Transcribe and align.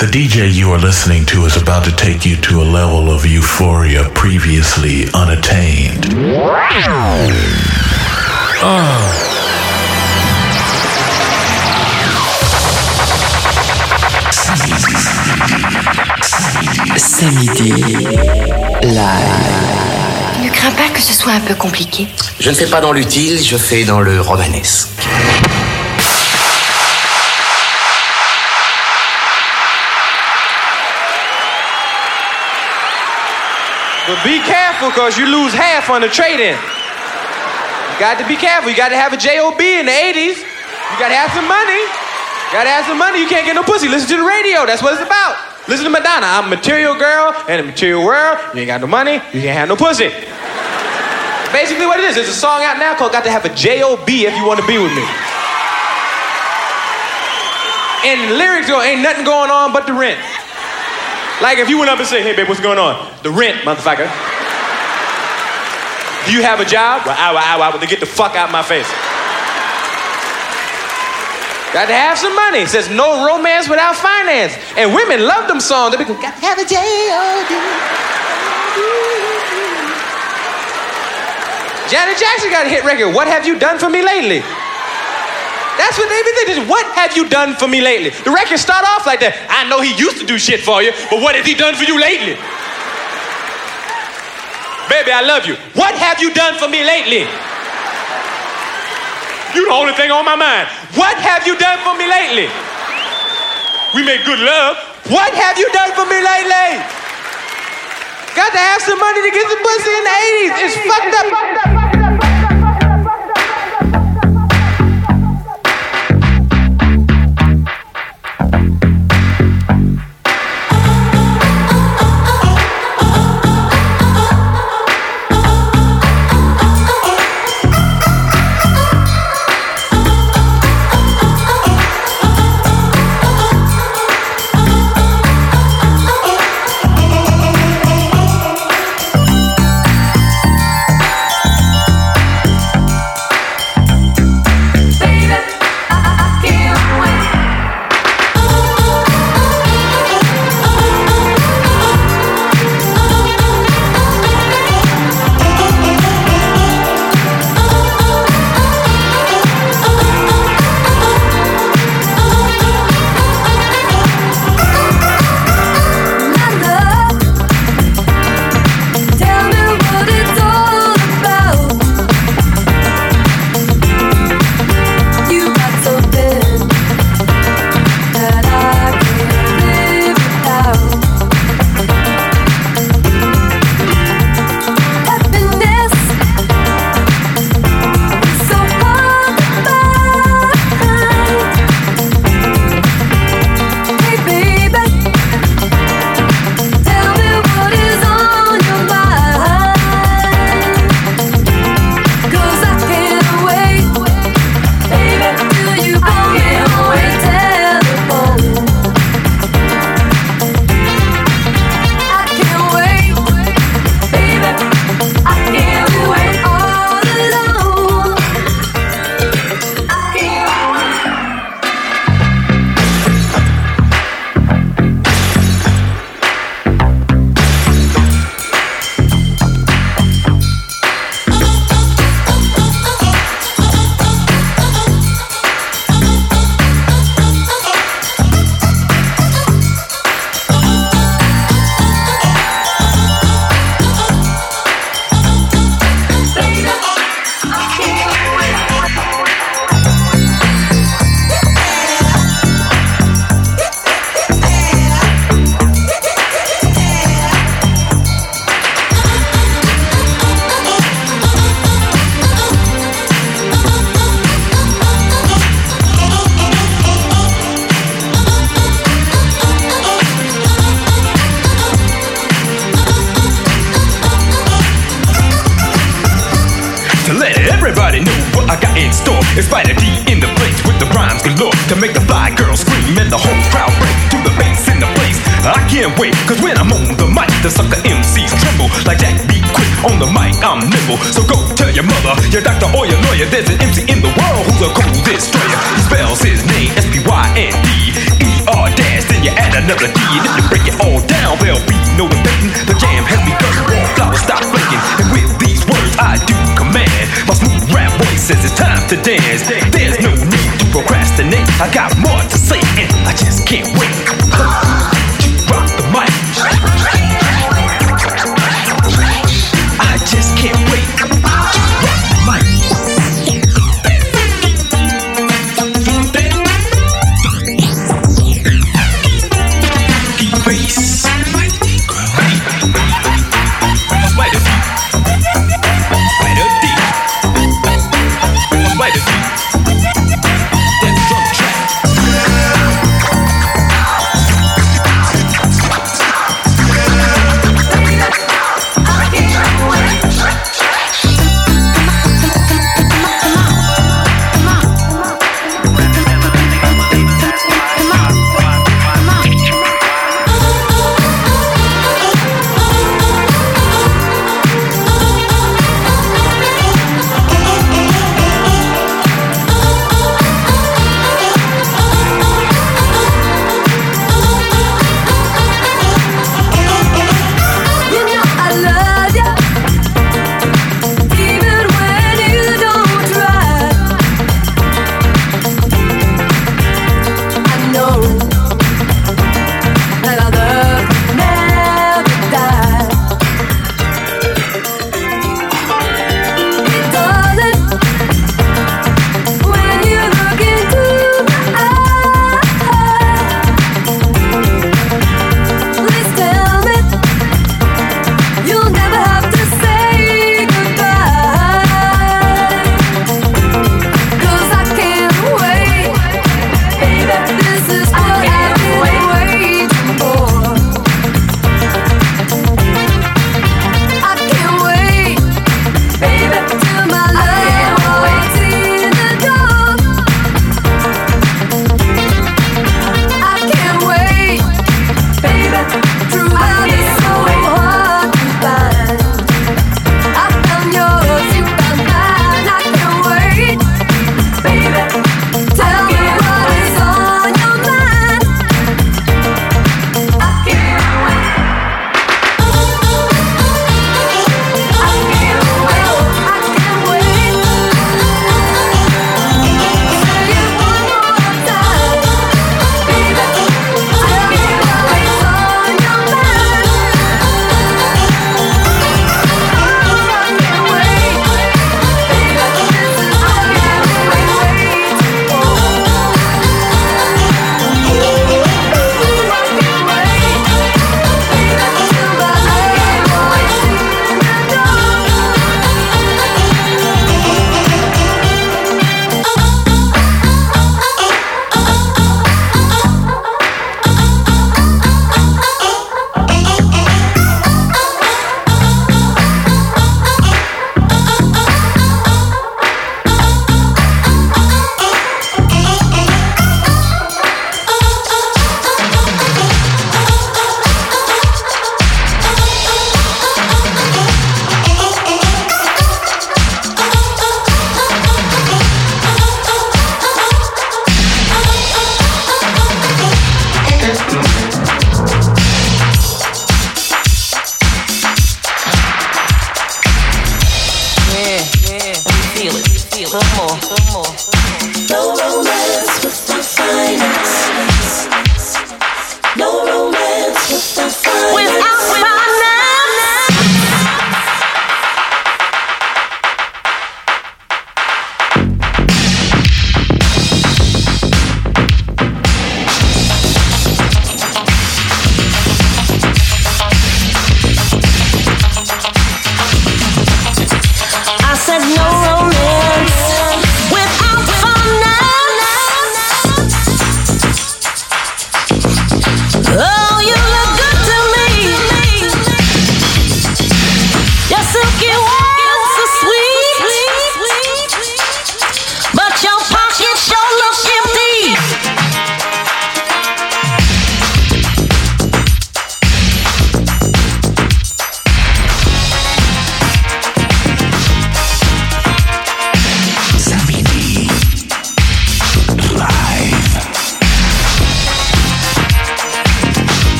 The 0.00 0.06
DJ 0.06 0.50
you 0.50 0.72
are 0.72 0.78
listening 0.78 1.26
to 1.26 1.44
is 1.44 1.58
about 1.58 1.84
to 1.84 1.92
take 1.94 2.24
you 2.24 2.34
to 2.36 2.62
a 2.62 2.64
level 2.64 3.10
of 3.10 3.26
euphoria 3.26 4.08
previously 4.14 5.04
unattained. 5.12 6.06
Oh. 8.62 8.86
Samedi 16.96 17.72
live. 18.82 19.30
Ne 20.42 20.48
crains 20.48 20.70
pas 20.70 20.88
que 20.94 21.02
ce 21.02 21.12
soit 21.12 21.32
un 21.32 21.40
peu 21.40 21.54
compliqué. 21.54 22.08
Je 22.40 22.48
ne 22.48 22.54
fais 22.54 22.64
pas 22.64 22.80
dans 22.80 22.92
l'utile, 22.92 23.38
je 23.44 23.58
fais 23.58 23.84
dans 23.84 24.00
le 24.00 24.22
romanesque. 24.22 24.88
But 34.10 34.26
be 34.26 34.42
careful 34.42 34.90
because 34.90 35.14
you 35.14 35.30
lose 35.30 35.54
half 35.54 35.86
on 35.86 36.02
the 36.02 36.10
trade-in. 36.10 36.58
You 36.58 37.96
got 38.02 38.18
to 38.18 38.26
be 38.26 38.34
careful. 38.34 38.66
You 38.66 38.74
got 38.74 38.90
to 38.90 38.98
have 38.98 39.14
a 39.14 39.16
JOB 39.16 39.62
in 39.62 39.86
the 39.86 39.94
80s. 39.94 40.34
You 40.34 40.96
got 40.98 41.14
to 41.14 41.18
have 41.20 41.30
some 41.30 41.46
money. 41.46 41.78
You 41.78 42.50
got 42.50 42.66
to 42.66 42.74
have 42.74 42.90
some 42.90 42.98
money. 42.98 43.22
You 43.22 43.30
can't 43.30 43.46
get 43.46 43.54
no 43.54 43.62
pussy. 43.62 43.86
Listen 43.86 44.10
to 44.10 44.16
the 44.18 44.26
radio. 44.26 44.66
That's 44.66 44.82
what 44.82 44.98
it's 44.98 45.06
about. 45.06 45.38
Listen 45.70 45.86
to 45.86 45.94
Madonna. 45.94 46.26
I'm 46.26 46.50
a 46.50 46.56
material 46.58 46.98
girl 46.98 47.30
in 47.46 47.62
a 47.62 47.62
material 47.62 48.02
world. 48.02 48.42
You 48.50 48.66
ain't 48.66 48.74
got 48.74 48.82
no 48.82 48.90
money. 48.90 49.22
You 49.30 49.46
can't 49.46 49.54
have 49.54 49.70
no 49.70 49.78
pussy. 49.78 50.10
Basically 51.54 51.86
what 51.86 52.02
it 52.02 52.10
is. 52.10 52.18
There's 52.18 52.34
a 52.34 52.34
song 52.34 52.66
out 52.66 52.82
now 52.82 52.98
called 52.98 53.14
Got 53.14 53.22
to 53.22 53.30
Have 53.30 53.46
a 53.46 53.54
J-O-B 53.54 54.26
if 54.26 54.34
you 54.34 54.42
want 54.42 54.58
to 54.58 54.66
be 54.66 54.82
with 54.82 54.90
me. 54.90 55.06
And 58.10 58.34
lyrics 58.42 58.66
go, 58.66 58.82
ain't 58.82 59.06
nothing 59.06 59.22
going 59.22 59.54
on 59.54 59.70
but 59.70 59.86
the 59.86 59.94
rent. 59.94 60.18
Like 61.40 61.58
if 61.58 61.68
you 61.68 61.78
went 61.78 61.90
up 61.90 61.98
and 61.98 62.06
said, 62.06 62.22
hey, 62.22 62.36
babe, 62.36 62.48
what's 62.48 62.60
going 62.60 62.78
on? 62.78 62.94
The 63.22 63.30
rent, 63.30 63.64
motherfucker. 63.64 64.08
Do 66.26 66.32
you 66.36 66.42
have 66.42 66.60
a 66.60 66.68
job? 66.68 67.06
Well, 67.06 67.16
ow, 67.16 67.36
ow, 67.36 67.60
ow, 67.60 67.62
ow. 67.62 67.76
Then 67.78 67.88
get 67.88 68.00
the 68.00 68.06
fuck 68.06 68.36
out 68.36 68.48
of 68.48 68.52
my 68.52 68.62
face. 68.62 68.88
Got 71.72 71.86
to 71.86 71.94
have 71.94 72.18
some 72.18 72.34
money. 72.34 72.66
It 72.66 72.68
says 72.68 72.90
no 72.90 73.24
romance 73.24 73.68
without 73.68 73.96
finance. 73.96 74.58
And 74.76 74.92
women 74.92 75.24
love 75.24 75.48
them 75.48 75.60
songs. 75.60 75.96
They 75.96 76.02
be 76.02 76.04
got 76.04 76.34
to 76.34 76.44
have 76.44 76.58
a 76.58 76.66
J-O-D. 76.66 77.54
Janet 81.88 82.18
Jackson 82.18 82.50
got 82.50 82.66
a 82.66 82.68
hit 82.68 82.84
record. 82.84 83.14
What 83.14 83.28
have 83.28 83.46
you 83.46 83.58
done 83.58 83.78
for 83.78 83.88
me 83.88 84.02
lately? 84.02 84.42
That's 85.80 85.96
what 85.96 86.12
they 86.12 86.20
be 86.20 86.32
thinking. 86.36 86.68
What 86.68 86.84
have 86.92 87.16
you 87.16 87.24
done 87.24 87.56
for 87.56 87.64
me 87.64 87.80
lately? 87.80 88.12
The 88.12 88.28
record 88.28 88.60
start 88.60 88.84
off 88.84 89.08
like 89.08 89.24
that. 89.24 89.32
I 89.48 89.64
know 89.64 89.80
he 89.80 89.96
used 89.96 90.20
to 90.20 90.28
do 90.28 90.36
shit 90.36 90.60
for 90.60 90.84
you, 90.84 90.92
but 91.08 91.24
what 91.24 91.32
has 91.32 91.48
he 91.48 91.56
done 91.56 91.72
for 91.72 91.88
you 91.88 91.96
lately? 91.96 92.36
Baby, 94.92 95.08
I 95.08 95.24
love 95.24 95.48
you. 95.48 95.56
What 95.72 95.96
have 95.96 96.20
you 96.20 96.36
done 96.36 96.60
for 96.60 96.68
me 96.68 96.84
lately? 96.84 97.24
You 99.56 99.72
the 99.72 99.72
only 99.72 99.96
thing 99.96 100.12
on 100.12 100.28
my 100.28 100.36
mind. 100.36 100.68
What 101.00 101.16
have 101.16 101.48
you 101.48 101.56
done 101.56 101.80
for 101.80 101.96
me 101.96 102.04
lately? 102.04 102.52
We 103.96 104.04
make 104.04 104.20
good 104.28 104.44
love. 104.44 104.76
What 105.08 105.32
have 105.32 105.56
you 105.56 105.64
done 105.72 105.96
for 105.96 106.04
me 106.04 106.20
lately? 106.20 106.76
Got 108.36 108.52
to 108.52 108.60
have 108.60 108.84
some 108.84 109.00
money 109.00 109.24
to 109.24 109.30
get 109.32 109.48
some 109.48 109.62
pussy 109.64 109.92
in 109.96 110.04
the 110.04 110.16
80s. 110.44 110.52
It's 110.60 110.76
fucked 110.84 111.14
up. 111.24 111.99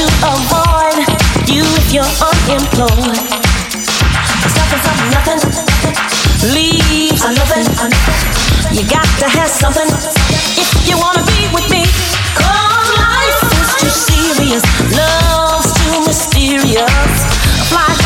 to 0.00 0.06
avoid 0.32 0.96
you 1.44 1.60
if 1.76 1.92
you're 1.92 2.12
unemployed. 2.24 3.20
Something 4.56 4.80
from 4.80 4.98
nothing 5.12 5.40
leaves 6.56 7.20
a 7.22 7.30
nothing. 7.36 7.68
You 8.72 8.88
got 8.88 9.04
to 9.20 9.28
have 9.28 9.50
something 9.50 9.88
if 10.56 10.88
you 10.88 10.96
wanna 10.96 11.22
be 11.36 11.52
with 11.52 11.68
me. 11.68 11.84
Cause 12.32 12.88
life 12.96 13.40
is 13.60 13.68
too 13.76 13.92
serious, 13.92 14.64
love's 14.96 15.68
too 15.76 16.00
mysterious. 16.08 17.12
Fly 17.68 17.99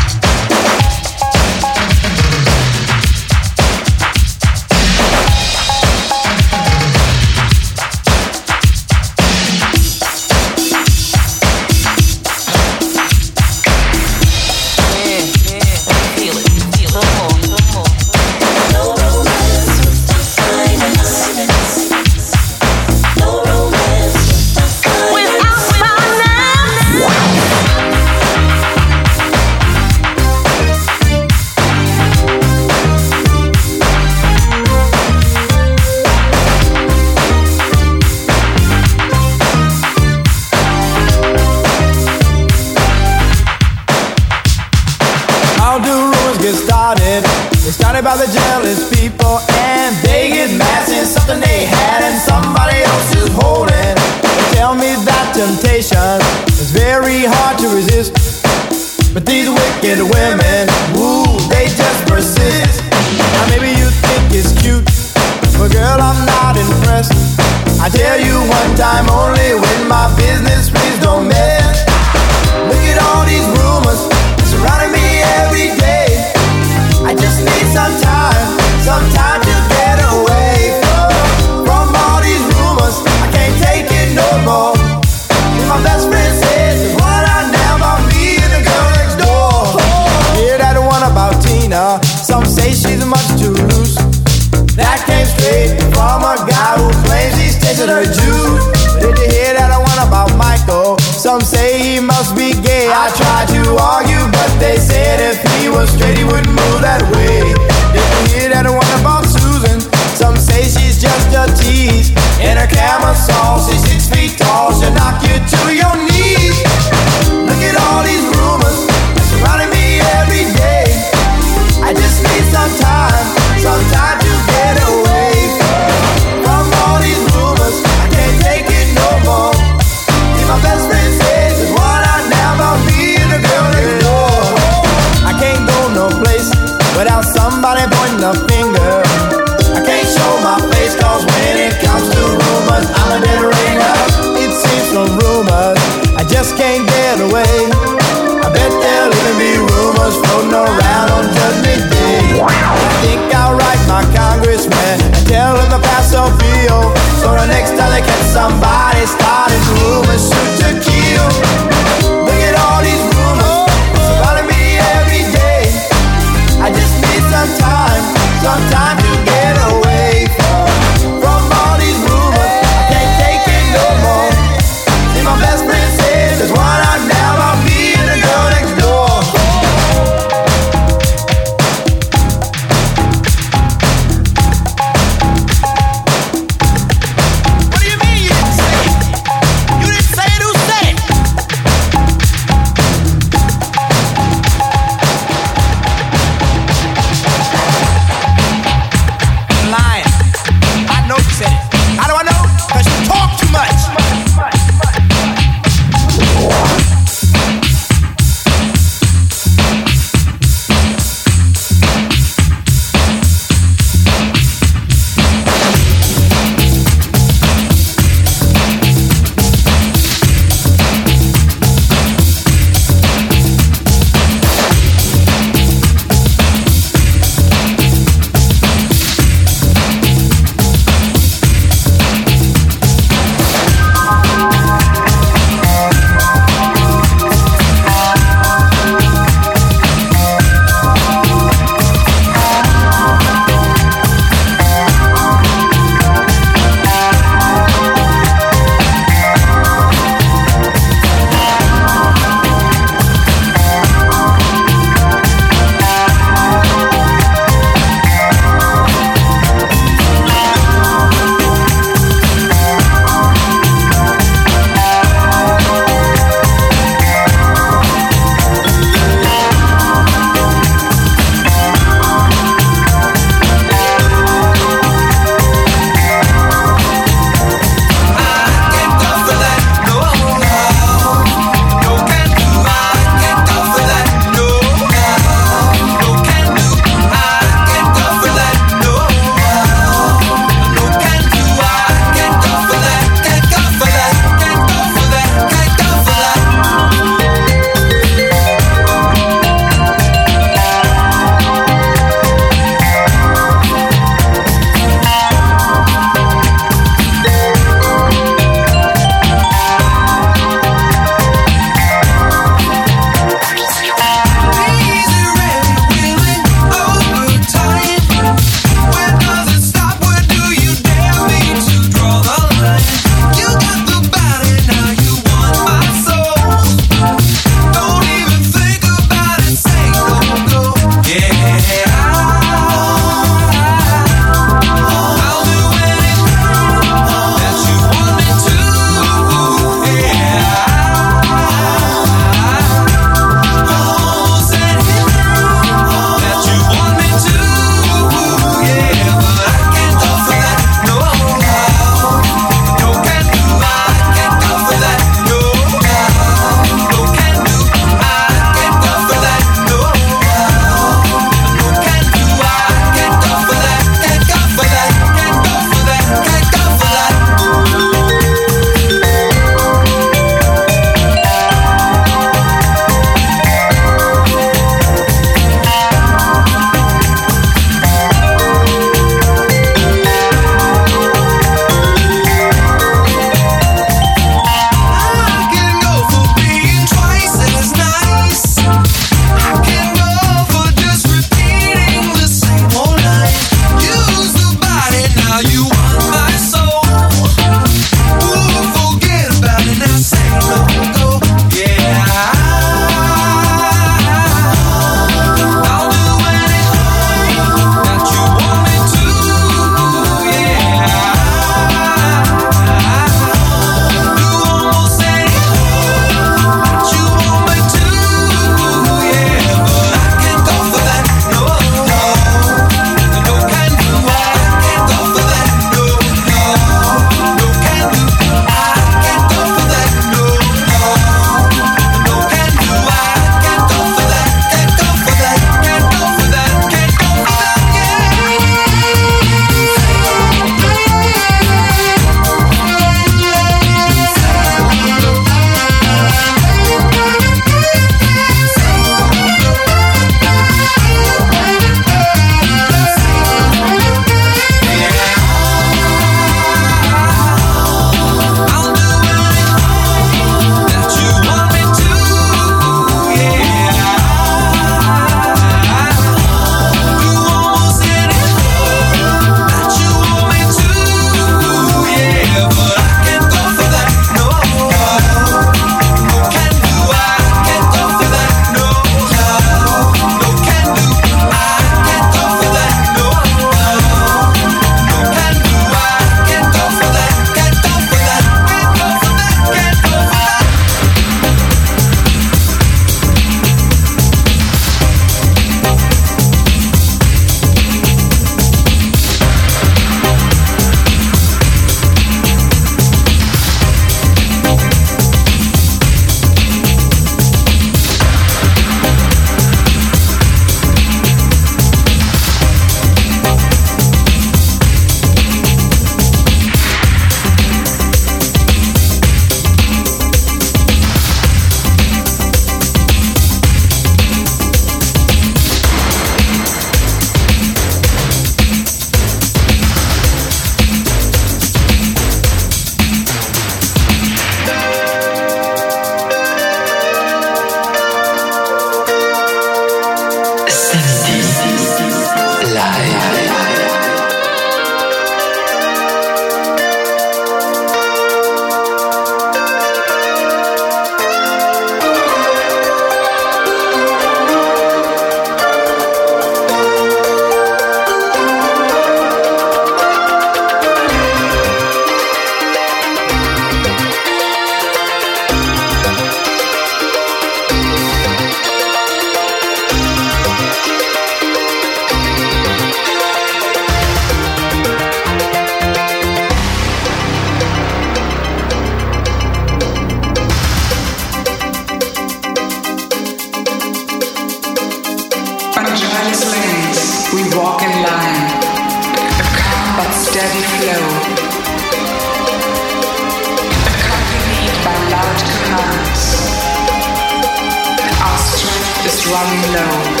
running 599.11 599.53
low. 599.53 600.00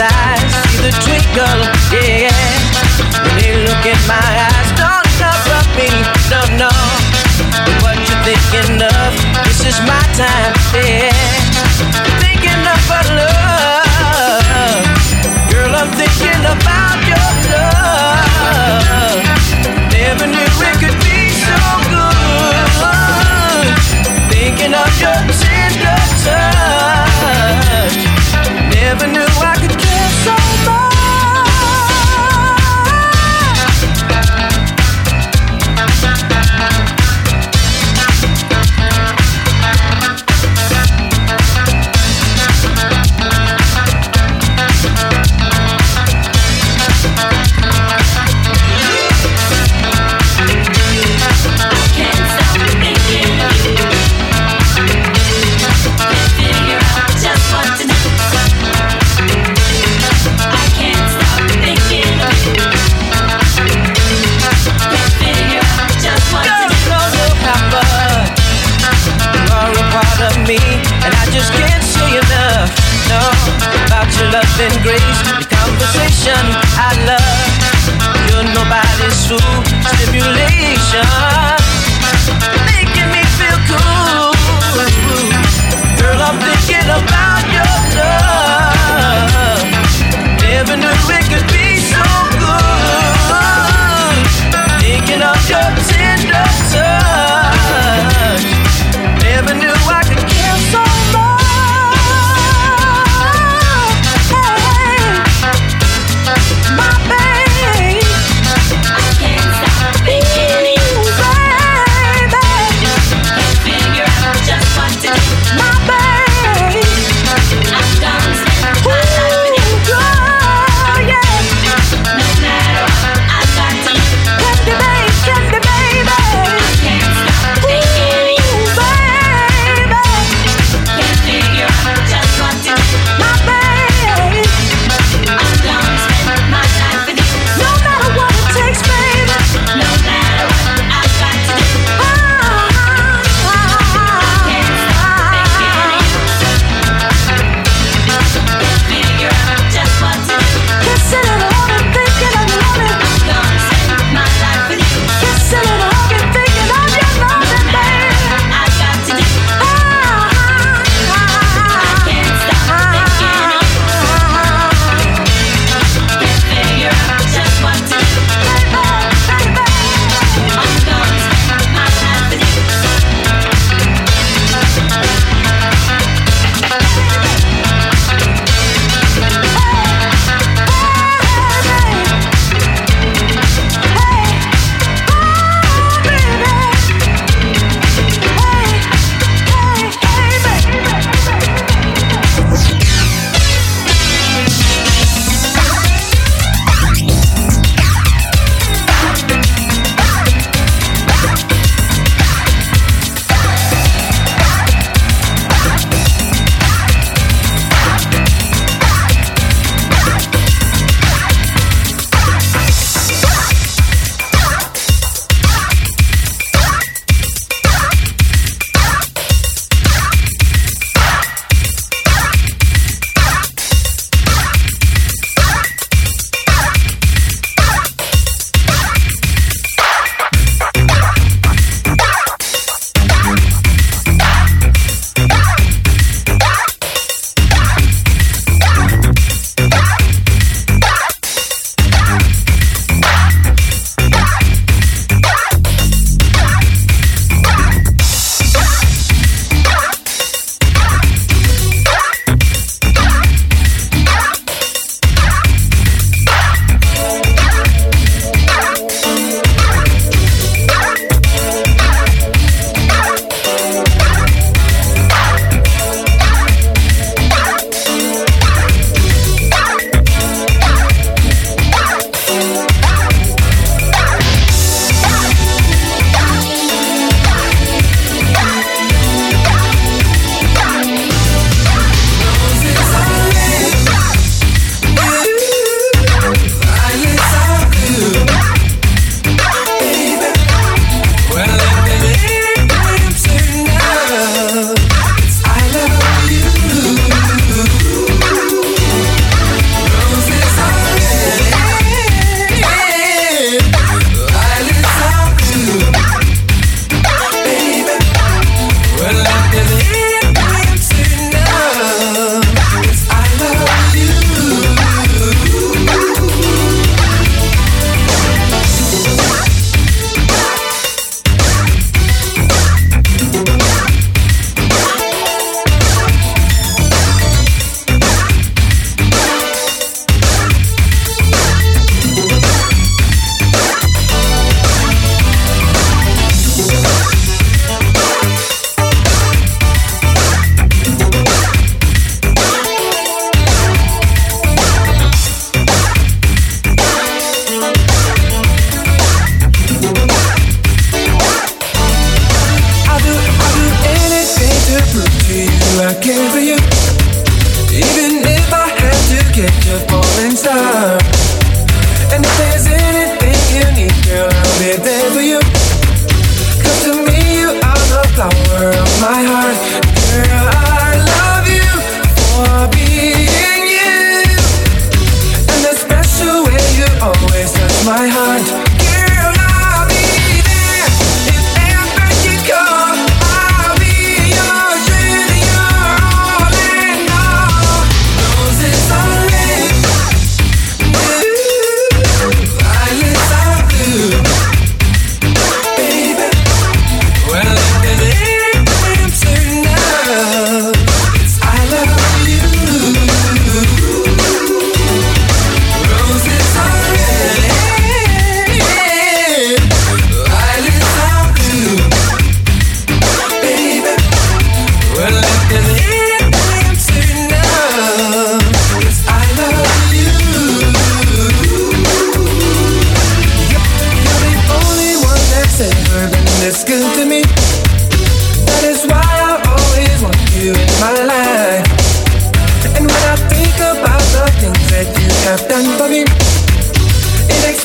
eyes, 0.00 0.54
see 0.70 0.80
the 0.82 0.90
twinkle, 1.04 1.60
yeah. 1.92 2.30
When 3.22 3.44
you 3.44 3.54
look 3.66 3.84
in 3.86 3.98
my 4.08 4.18
eyes, 4.18 4.70
don't 4.74 5.06
cover 5.20 5.62
me, 5.78 5.88
no, 6.30 6.40
no. 6.56 6.72
But 7.52 7.76
what 7.82 7.98
you 7.98 8.16
thinking 8.26 8.82
of? 8.82 9.12
This 9.44 9.60
is 9.70 9.78
my 9.86 10.02
time, 10.18 10.54
yeah. 10.74 11.14
Thinking 12.18 12.62
about 12.64 13.06
love, 13.12 14.82
girl, 15.50 15.74
I'm 15.74 15.90
thinking 15.94 16.42
about 16.42 16.98
your 17.06 17.30
love. 17.54 19.22
Never 19.94 20.26
knew 20.26 20.42
it 20.42 20.76
could 20.82 20.98
be 21.06 21.30
so 21.38 21.58
good. 21.92 22.54
Thinking 24.32 24.74
of 24.74 24.90
your 25.00 25.18
tender 25.38 25.98
touch. 26.24 27.94
Never 28.74 29.06
knew. 29.06 29.23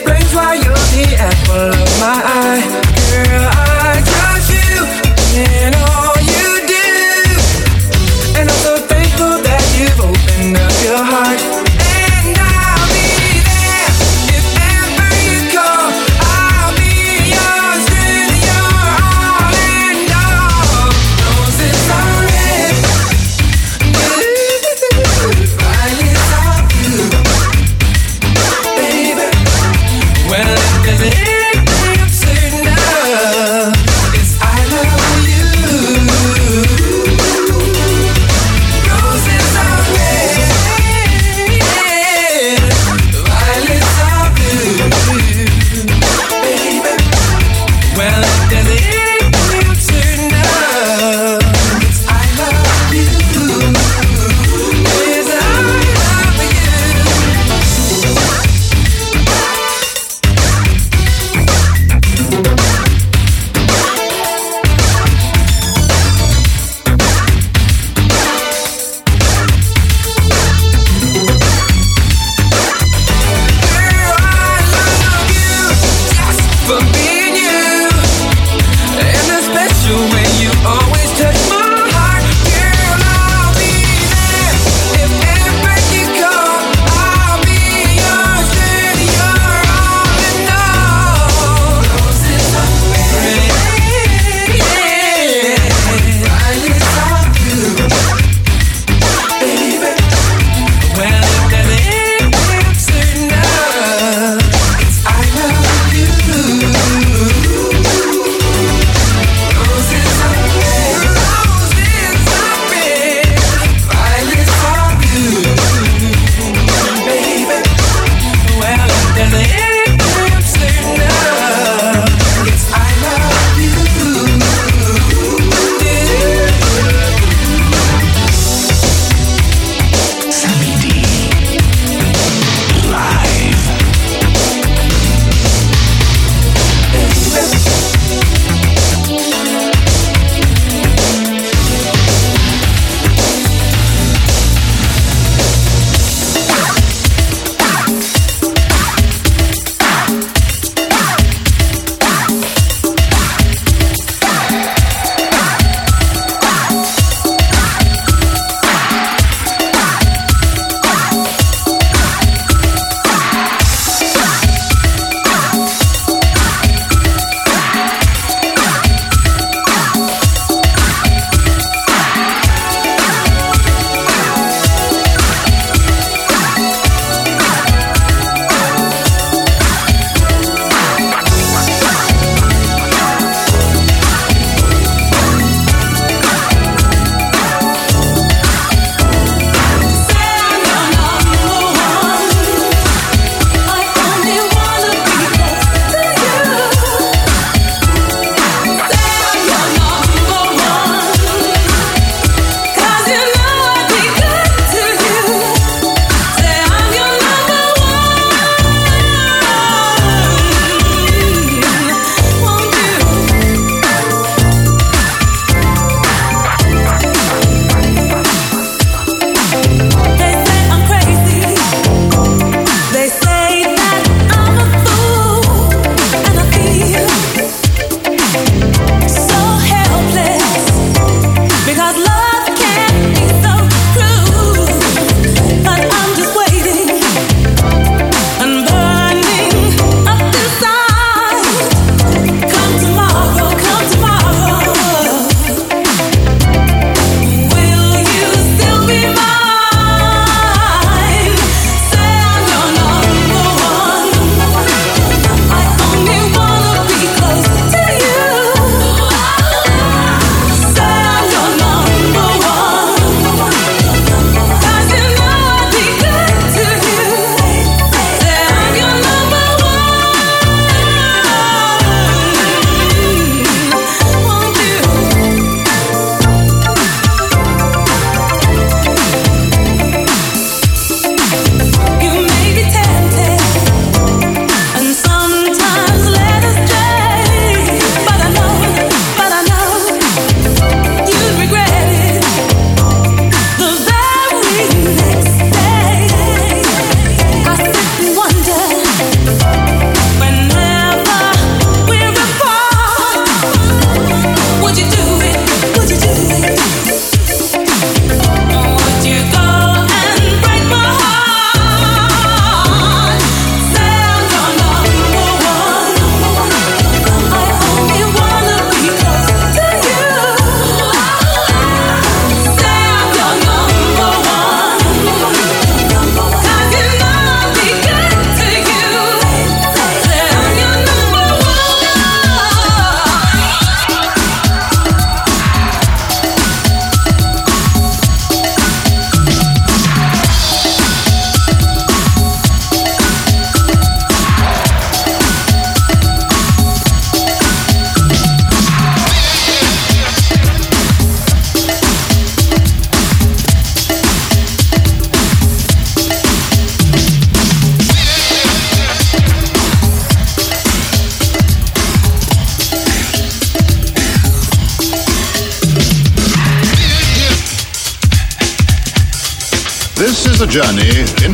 explains 0.10 0.36
why 0.36 0.54
you're 0.56 0.74
the 0.74 1.16
apple 1.18 1.70
of 1.70 2.00
my 2.00 2.22
eye. 2.26 2.62
Girl, 3.10 3.46
I 3.52 4.02
got 4.06 4.42
you 4.50 4.86
in 5.40 5.74
a 5.74 5.89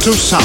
journey 0.06 0.14
into 0.14 0.45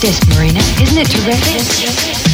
This, 0.00 0.20
Marina? 0.28 0.60
Isn't 0.80 0.98
it 0.98 1.08
terrific? 1.08 2.27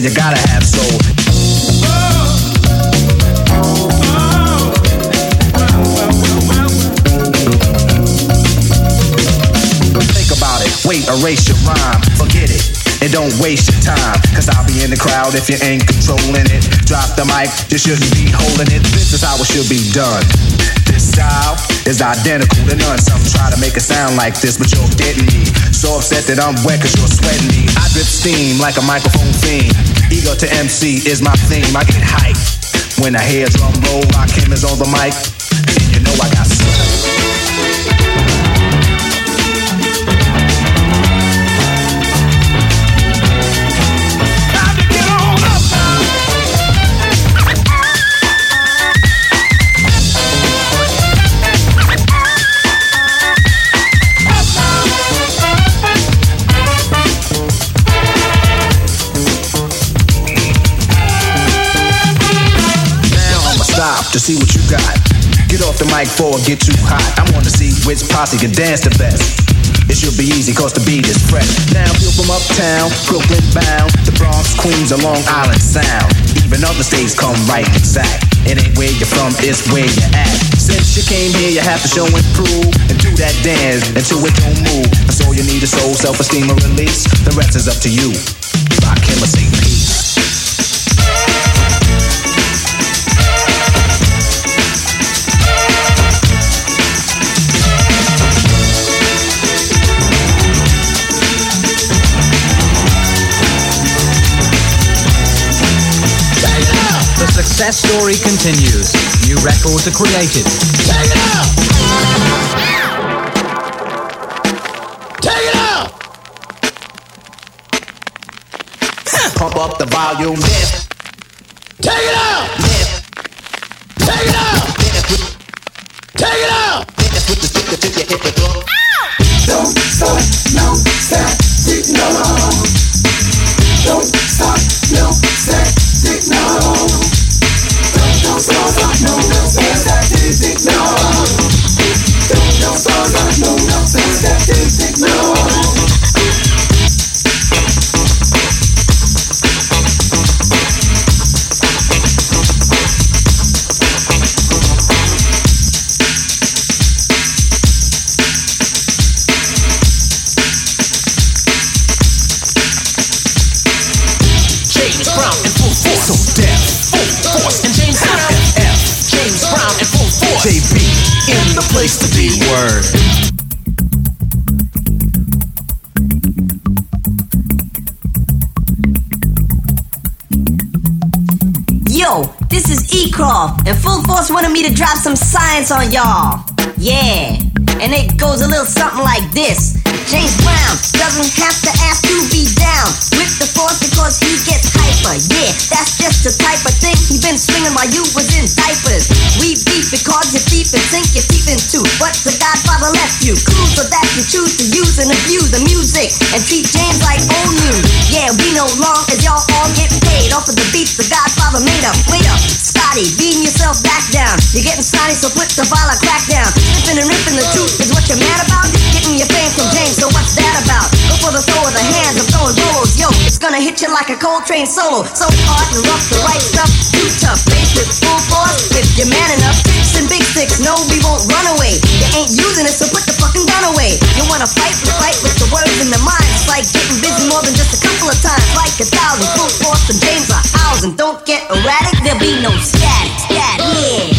Then 0.00 0.08
you 0.08 0.16
gotta 0.16 0.38
have 0.48 0.64
soul. 0.64 0.98
Think 10.08 10.38
about 10.38 10.64
it. 10.64 10.72
Wait, 10.86 11.06
erase 11.06 11.48
your 11.48 11.58
rhyme. 11.68 12.00
Forget 12.16 12.48
it. 12.48 12.80
Don't 13.12 13.28
don't 13.28 13.42
waste 13.42 13.68
your 13.68 13.80
time, 13.82 14.16
cause 14.32 14.48
I'll 14.48 14.64
be 14.64 14.80
in 14.80 14.88
the 14.88 14.96
crowd 14.96 15.34
if 15.34 15.50
you 15.50 15.58
ain't 15.60 15.84
controlling 15.84 16.48
it. 16.48 16.62
Drop 16.88 17.12
the 17.18 17.26
mic, 17.28 17.50
you 17.68 17.76
shouldn't 17.76 18.08
be 18.16 18.32
holding 18.32 18.72
it. 18.72 18.80
This 18.96 19.12
is 19.12 19.20
how 19.20 19.36
it 19.36 19.44
should 19.44 19.68
be 19.68 19.82
done. 19.92 20.24
This 20.88 21.12
style 21.12 21.60
is 21.84 22.00
identical 22.00 22.64
to 22.70 22.76
none. 22.76 22.96
Some 22.96 23.20
try 23.28 23.50
to 23.50 23.60
make 23.60 23.76
it 23.76 23.84
sound 23.84 24.16
like 24.16 24.40
this, 24.40 24.56
but 24.56 24.72
you're 24.72 24.88
getting 24.96 25.26
me. 25.28 25.44
So 25.80 25.96
upset 25.96 26.28
that 26.28 26.36
I'm 26.36 26.52
wet 26.60 26.84
cause 26.84 26.92
you're 26.92 27.08
sweating 27.08 27.48
me. 27.56 27.64
I 27.72 27.88
drip 27.96 28.04
steam 28.04 28.60
like 28.60 28.76
a 28.76 28.84
microphone 28.84 29.32
fiend. 29.40 29.72
Ego 30.12 30.36
to 30.36 30.44
MC 30.60 31.00
is 31.08 31.24
my 31.24 31.32
theme. 31.48 31.72
I 31.72 31.88
get 31.88 32.04
hyped 32.04 33.00
when 33.00 33.16
I 33.16 33.24
hear 33.24 33.48
drum 33.48 33.72
roll. 33.88 34.04
Is 34.52 34.60
on 34.60 34.76
the 34.76 34.84
mic, 34.92 35.16
to 64.10 64.18
see 64.18 64.34
what 64.34 64.50
you 64.58 64.62
got. 64.66 64.98
Get 65.46 65.62
off 65.62 65.78
the 65.78 65.86
mic 65.86 66.10
it 66.10 66.42
get 66.42 66.58
too 66.58 66.74
hot. 66.82 67.02
I 67.14 67.22
wanna 67.30 67.50
see 67.50 67.70
which 67.86 68.02
posse 68.10 68.34
can 68.42 68.50
dance 68.50 68.82
the 68.82 68.90
best. 68.98 69.22
It 69.86 69.98
should 69.98 70.18
be 70.18 70.26
easy 70.34 70.50
cause 70.50 70.74
the 70.74 70.82
beat 70.82 71.06
is 71.06 71.18
fresh. 71.30 71.46
Now 71.70 71.86
people 71.94 72.14
from 72.18 72.30
uptown, 72.30 72.90
Brooklyn 73.06 73.42
bound, 73.54 73.94
the 74.02 74.14
Bronx, 74.18 74.54
Queens, 74.58 74.90
and 74.90 75.02
Long 75.06 75.22
Island 75.30 75.62
Sound. 75.62 76.10
Even 76.42 76.62
other 76.66 76.82
states 76.82 77.14
come 77.14 77.38
right 77.46 77.66
exact. 77.74 78.26
It 78.50 78.58
ain't 78.58 78.74
where 78.74 78.90
you're 78.90 79.10
from, 79.10 79.30
it's 79.46 79.62
where 79.70 79.86
you're 79.86 80.12
at. 80.14 80.34
Since 80.58 80.98
you 80.98 81.06
came 81.06 81.30
here, 81.38 81.54
you 81.54 81.62
have 81.62 81.82
to 81.82 81.90
show 81.90 82.06
and 82.06 82.26
prove 82.34 82.70
and 82.90 82.98
do 82.98 83.14
that 83.14 83.34
dance 83.46 83.86
until 83.94 84.26
it 84.26 84.34
don't 84.42 84.58
move. 84.66 84.90
That's 85.06 85.22
all 85.22 85.34
you 85.34 85.46
need 85.46 85.62
is 85.62 85.70
soul, 85.70 85.94
self-esteem, 85.94 86.50
and 86.50 86.58
release. 86.66 87.06
The 87.22 87.34
rest 87.38 87.54
is 87.54 87.70
up 87.70 87.78
to 87.86 87.90
you. 87.90 88.10
Rock 88.82 88.98
him 89.06 89.22
or 89.22 89.30
say 89.30 89.69
success 107.60 107.92
story 107.92 108.14
continues. 108.14 108.88
New 109.28 109.36
records 109.44 109.86
are 109.86 109.92
created. 109.92 110.46
Take 110.88 111.12
it 111.12 111.20
out! 111.36 111.48
Take 115.20 115.44
it 115.44 115.56
out! 115.56 115.92
Pump 119.36 119.56
up 119.56 119.76
the 119.76 119.84
volume. 119.84 120.59
Science 185.64 185.72
on 185.72 185.92
y'all. 185.92 186.40
Yeah, 186.80 187.36
and 187.84 187.92
it 187.92 188.16
goes 188.16 188.40
a 188.40 188.48
little 188.48 188.64
something 188.64 189.04
like 189.04 189.24
this. 189.36 189.76
James 190.08 190.32
Brown 190.40 190.74
doesn't 190.96 191.28
have 191.36 191.58
to 191.60 191.72
ask 191.86 192.00
to 192.08 192.16
be 192.32 192.48
down 192.56 192.88
with 193.20 193.30
the 193.36 193.46
force 193.52 193.76
because 193.78 194.16
he 194.18 194.32
gets 194.48 194.72
hyper. 194.72 195.20
Yeah, 195.28 195.52
that's 195.68 196.00
just 196.00 196.24
the 196.24 196.32
type 196.40 196.64
of 196.64 196.72
thing 196.80 196.96
he 197.12 197.20
been 197.20 197.36
swinging 197.36 197.76
while 197.76 197.86
you 197.92 198.00
was 198.16 198.32
in 198.32 198.48
diapers. 198.56 199.12
We 199.36 199.60
beef 199.68 199.92
because 199.92 200.32
you're 200.32 200.48
deep 200.48 200.72
and 200.72 200.84
sink 200.88 201.12
your 201.12 201.26
teeth 201.28 201.52
into 201.52 201.84
what 202.00 202.16
the 202.24 202.32
Godfather 202.40 202.90
left 202.96 203.20
you. 203.20 203.36
Cool 203.36 203.68
so 203.76 203.84
that 203.84 204.06
you 204.16 204.24
choose 204.24 204.56
to 204.58 204.66
use 204.72 204.96
and 204.96 205.12
abuse 205.12 205.52
the 205.52 205.60
music 205.68 206.08
and 206.32 206.40
treat 206.40 206.64
James 206.64 207.04
like 207.04 207.20
old 207.20 207.52
news. 207.68 207.84
Yeah, 208.08 208.32
we 208.32 208.56
know 208.56 208.66
long 208.80 209.04
as 209.12 209.20
y'all 209.20 209.44
all 209.60 209.68
get 209.76 209.92
paid 210.08 210.32
off 210.32 210.48
of 210.48 210.56
the 210.56 210.64
beats 210.72 210.96
the 210.96 211.04
Godfather 211.12 211.60
made 211.60 211.84
up. 211.84 211.96
Wait 212.08 212.24
up, 212.32 212.40
Scotty, 212.40 213.12
back 213.20 213.28
down. 213.28 213.49
You're 214.50 214.66
getting 214.66 214.82
snotty, 214.82 215.14
so 215.14 215.30
put 215.30 215.46
the 215.54 215.62
violin 215.62 215.94
crack 216.02 216.26
down. 216.26 216.50
Slipping 216.50 216.98
and 216.98 217.06
ripping 217.06 217.38
the 217.38 217.46
truth 217.54 217.70
is 217.78 217.94
what 217.94 218.02
you're 218.10 218.18
mad 218.18 218.42
about. 218.50 218.66
Getting 218.90 219.14
your 219.14 219.30
fame 219.30 219.46
from 219.54 219.70
James, 219.70 219.94
so 219.94 220.10
what's 220.10 220.34
that 220.34 220.58
about? 220.66 220.90
Go 221.06 221.14
for 221.22 221.30
the 221.30 221.42
throw 221.46 221.62
of 221.62 221.70
the 221.70 221.84
hands, 221.86 222.18
I'm 222.18 222.26
throwing 222.34 222.58
bolos. 222.58 222.98
Yo, 222.98 223.06
it's 223.30 223.38
gonna 223.38 223.62
hit 223.62 223.78
you 223.78 223.86
like 223.94 224.10
a 224.10 224.18
Coltrane 224.18 224.66
solo. 224.66 225.06
So 225.14 225.30
hard 225.46 225.70
and 225.70 225.86
rough, 225.86 226.02
the 226.10 226.18
right 226.26 226.42
stuff, 226.42 226.66
too 226.90 227.06
tough. 227.22 227.38
Bass 227.46 227.78
with 227.78 227.94
full 228.02 228.18
force, 228.26 228.74
if 228.74 228.90
you're 228.98 229.06
man 229.06 229.30
enough. 229.38 229.54
Sticks 229.54 229.94
and 230.02 230.10
big 230.10 230.26
sticks, 230.26 230.58
no, 230.58 230.74
we 230.90 230.98
won't 231.06 231.22
run 231.30 231.46
away. 231.54 231.78
You 232.02 232.10
ain't 232.18 232.34
using 232.34 232.66
it, 232.66 232.74
so 232.74 232.90
put 232.90 233.06
the 233.06 233.14
fucking 233.22 233.46
gun 233.46 233.70
away. 233.70 234.02
You 234.18 234.26
wanna 234.26 234.50
fight, 234.50 234.74
we 234.82 234.90
fight 234.98 235.14
with 235.22 235.38
the 235.38 235.46
words 235.54 235.78
in 235.78 235.94
the 235.94 236.02
mind. 236.02 236.26
It's 236.34 236.50
like 236.50 236.66
getting 236.74 236.98
busy 236.98 237.30
more 237.30 237.38
than 237.46 237.54
just 237.54 237.70
a 237.70 237.78
couple 237.78 238.10
of 238.10 238.18
times. 238.18 238.42
Like 238.58 238.74
a 238.82 238.86
thousand, 238.90 239.30
full 239.38 239.52
force, 239.62 239.86
and 239.94 239.98
James 240.02 240.26
are 240.34 240.42
ours. 240.66 240.82
And 240.82 240.98
don't 240.98 241.22
get 241.22 241.46
erratic, 241.54 242.02
there'll 242.02 242.18
be 242.18 242.34
no 242.42 242.50
static. 242.58 243.14
Static, 243.30 243.62
yeah. 243.78 244.09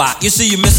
lot. 0.00 0.22
You 0.22 0.30
see, 0.30 0.48
you 0.50 0.56
miss. 0.56 0.69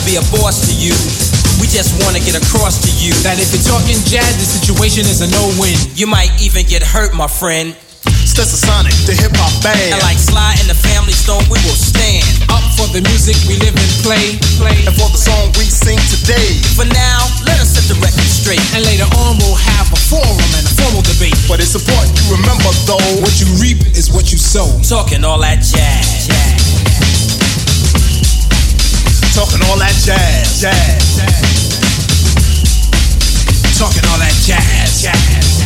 To 0.00 0.06
be 0.08 0.16
a 0.16 0.24
boss 0.32 0.64
to 0.64 0.72
you. 0.80 0.96
We 1.60 1.68
just 1.68 1.92
wanna 2.00 2.24
get 2.24 2.32
across 2.32 2.80
to 2.80 2.90
you 2.96 3.12
that 3.20 3.36
if 3.36 3.52
you're 3.52 3.68
talking 3.68 4.00
jazz, 4.08 4.32
the 4.40 4.48
situation 4.48 5.04
is 5.04 5.20
a 5.20 5.28
no-win. 5.28 5.76
You 5.92 6.08
might 6.08 6.32
even 6.40 6.64
get 6.64 6.80
hurt, 6.80 7.12
my 7.12 7.28
friend. 7.28 7.76
Stetsasonic, 8.24 8.96
the 9.04 9.12
hip 9.12 9.36
hop 9.36 9.52
band. 9.60 9.92
And 9.92 10.00
like 10.00 10.16
Sly 10.16 10.56
and 10.56 10.72
the 10.72 10.78
Family 10.78 11.12
Stone, 11.12 11.44
we 11.52 11.60
will 11.68 11.76
stand 11.76 12.24
up 12.48 12.64
for 12.80 12.88
the 12.96 13.04
music 13.12 13.36
we 13.44 13.60
live 13.60 13.76
and 13.76 13.92
play, 14.00 14.40
play, 14.56 14.78
and 14.88 14.96
for 14.96 15.12
the 15.12 15.20
song 15.20 15.52
we 15.60 15.68
sing 15.68 16.00
today. 16.08 16.48
For 16.80 16.88
now, 16.88 17.28
let 17.44 17.60
us 17.60 17.76
set 17.76 17.84
the 17.84 17.98
record 18.00 18.24
straight, 18.24 18.62
and 18.72 18.80
later 18.88 19.10
on 19.20 19.36
we'll 19.36 19.58
have 19.58 19.92
a 19.92 20.00
forum 20.08 20.50
and 20.56 20.64
a 20.64 20.74
formal 20.80 21.04
debate. 21.04 21.36
But 21.44 21.60
it's 21.60 21.76
important 21.76 22.16
you 22.24 22.40
remember 22.40 22.72
though, 22.88 23.04
what 23.20 23.36
you 23.36 23.52
reap 23.60 23.84
is 23.92 24.08
what 24.08 24.32
you 24.32 24.40
sow. 24.40 24.64
Talking 24.80 25.28
all 25.28 25.44
that 25.44 25.60
jazz. 25.60 26.24
jazz. 26.24 26.69
Talking 29.34 29.62
all 29.70 29.78
that 29.78 29.94
jazz, 30.04 30.60
jazz, 30.60 31.16
jazz. 31.16 31.78
Talking 33.78 34.04
all 34.10 34.18
that 34.18 34.34
jazz, 34.44 35.02
jazz. 35.02 35.59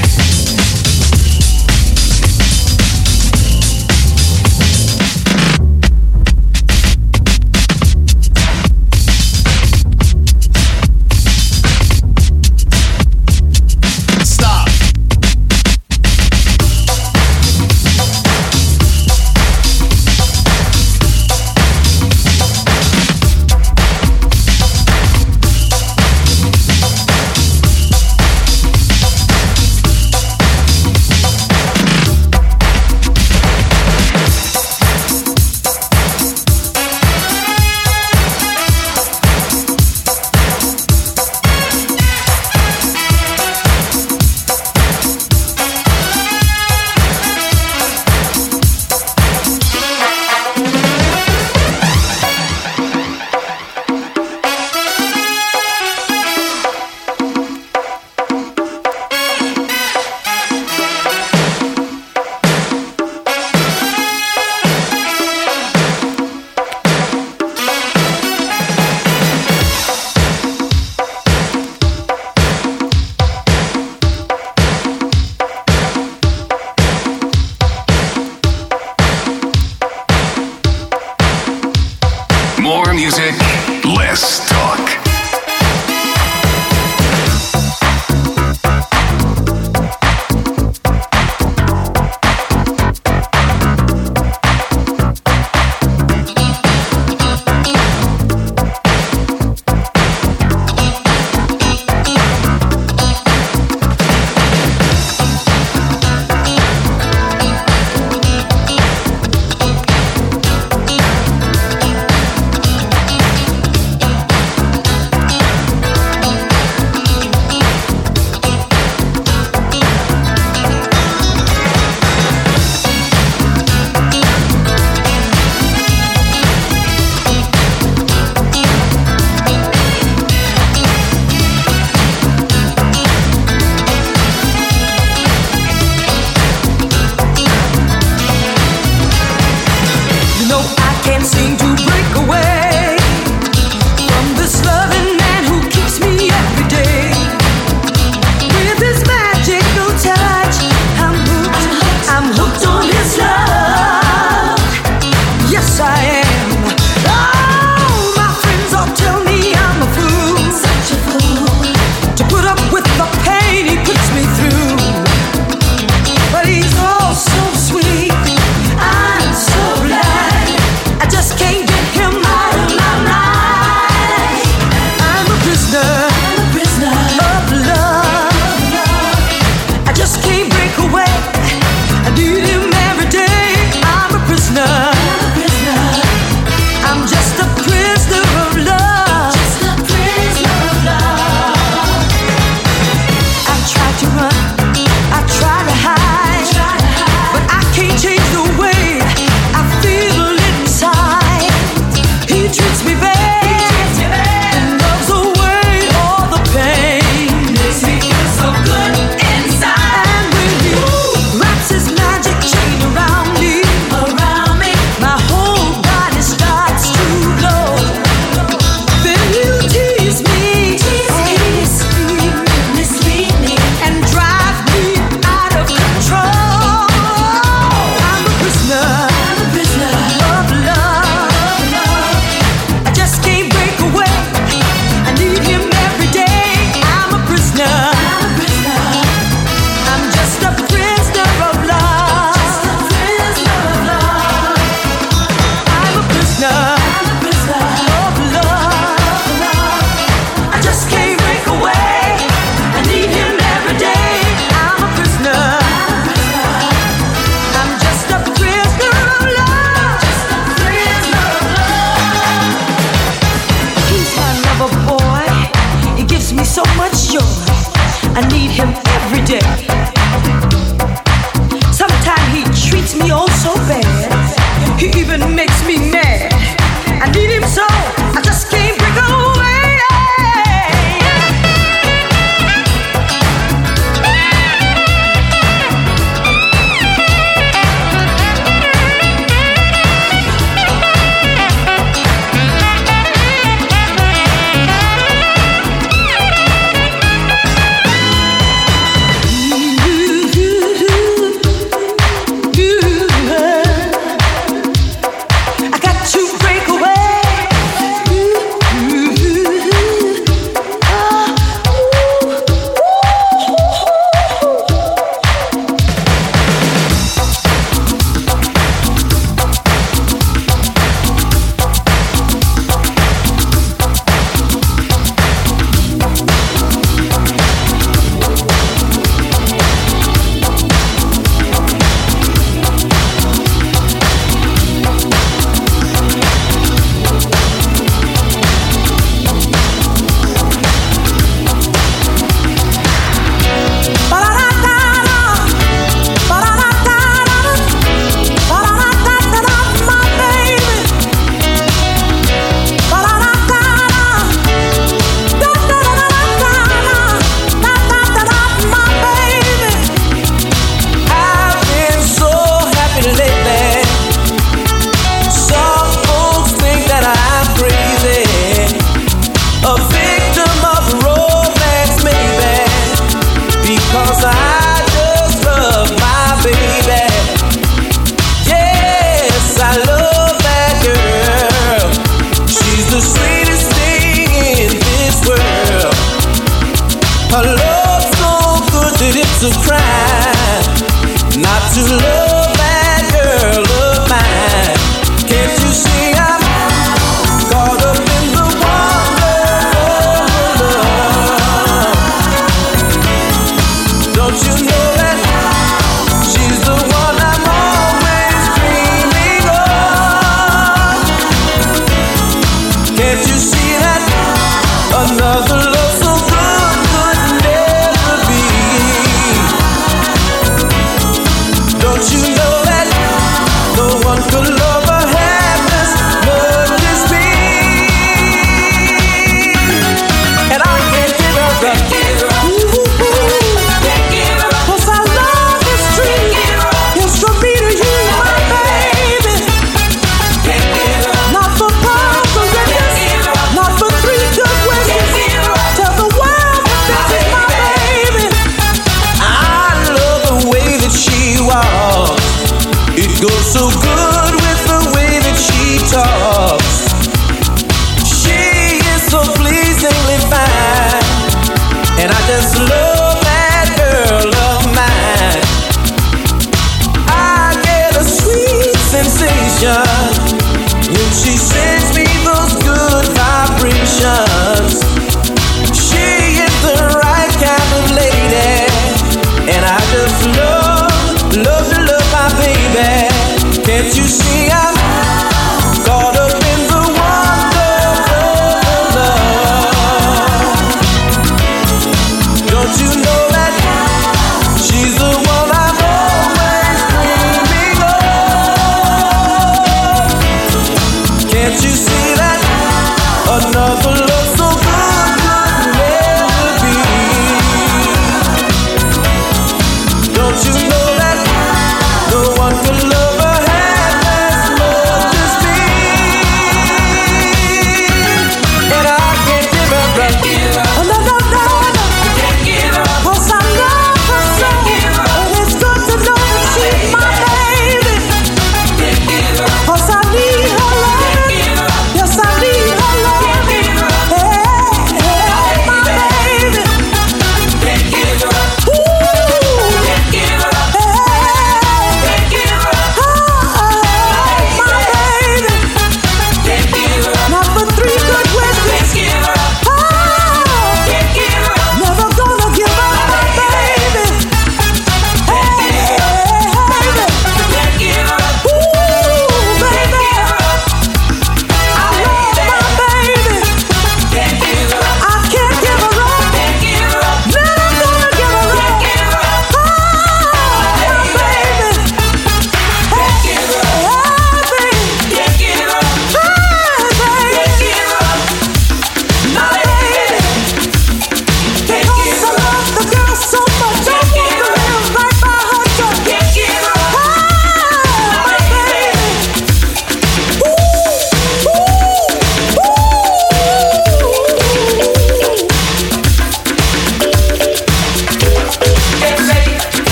to 391.74 391.80
love. 391.82 392.13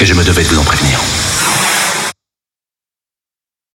Et 0.00 0.06
je 0.06 0.14
me 0.14 0.24
devais 0.24 0.44
de. 0.44 0.59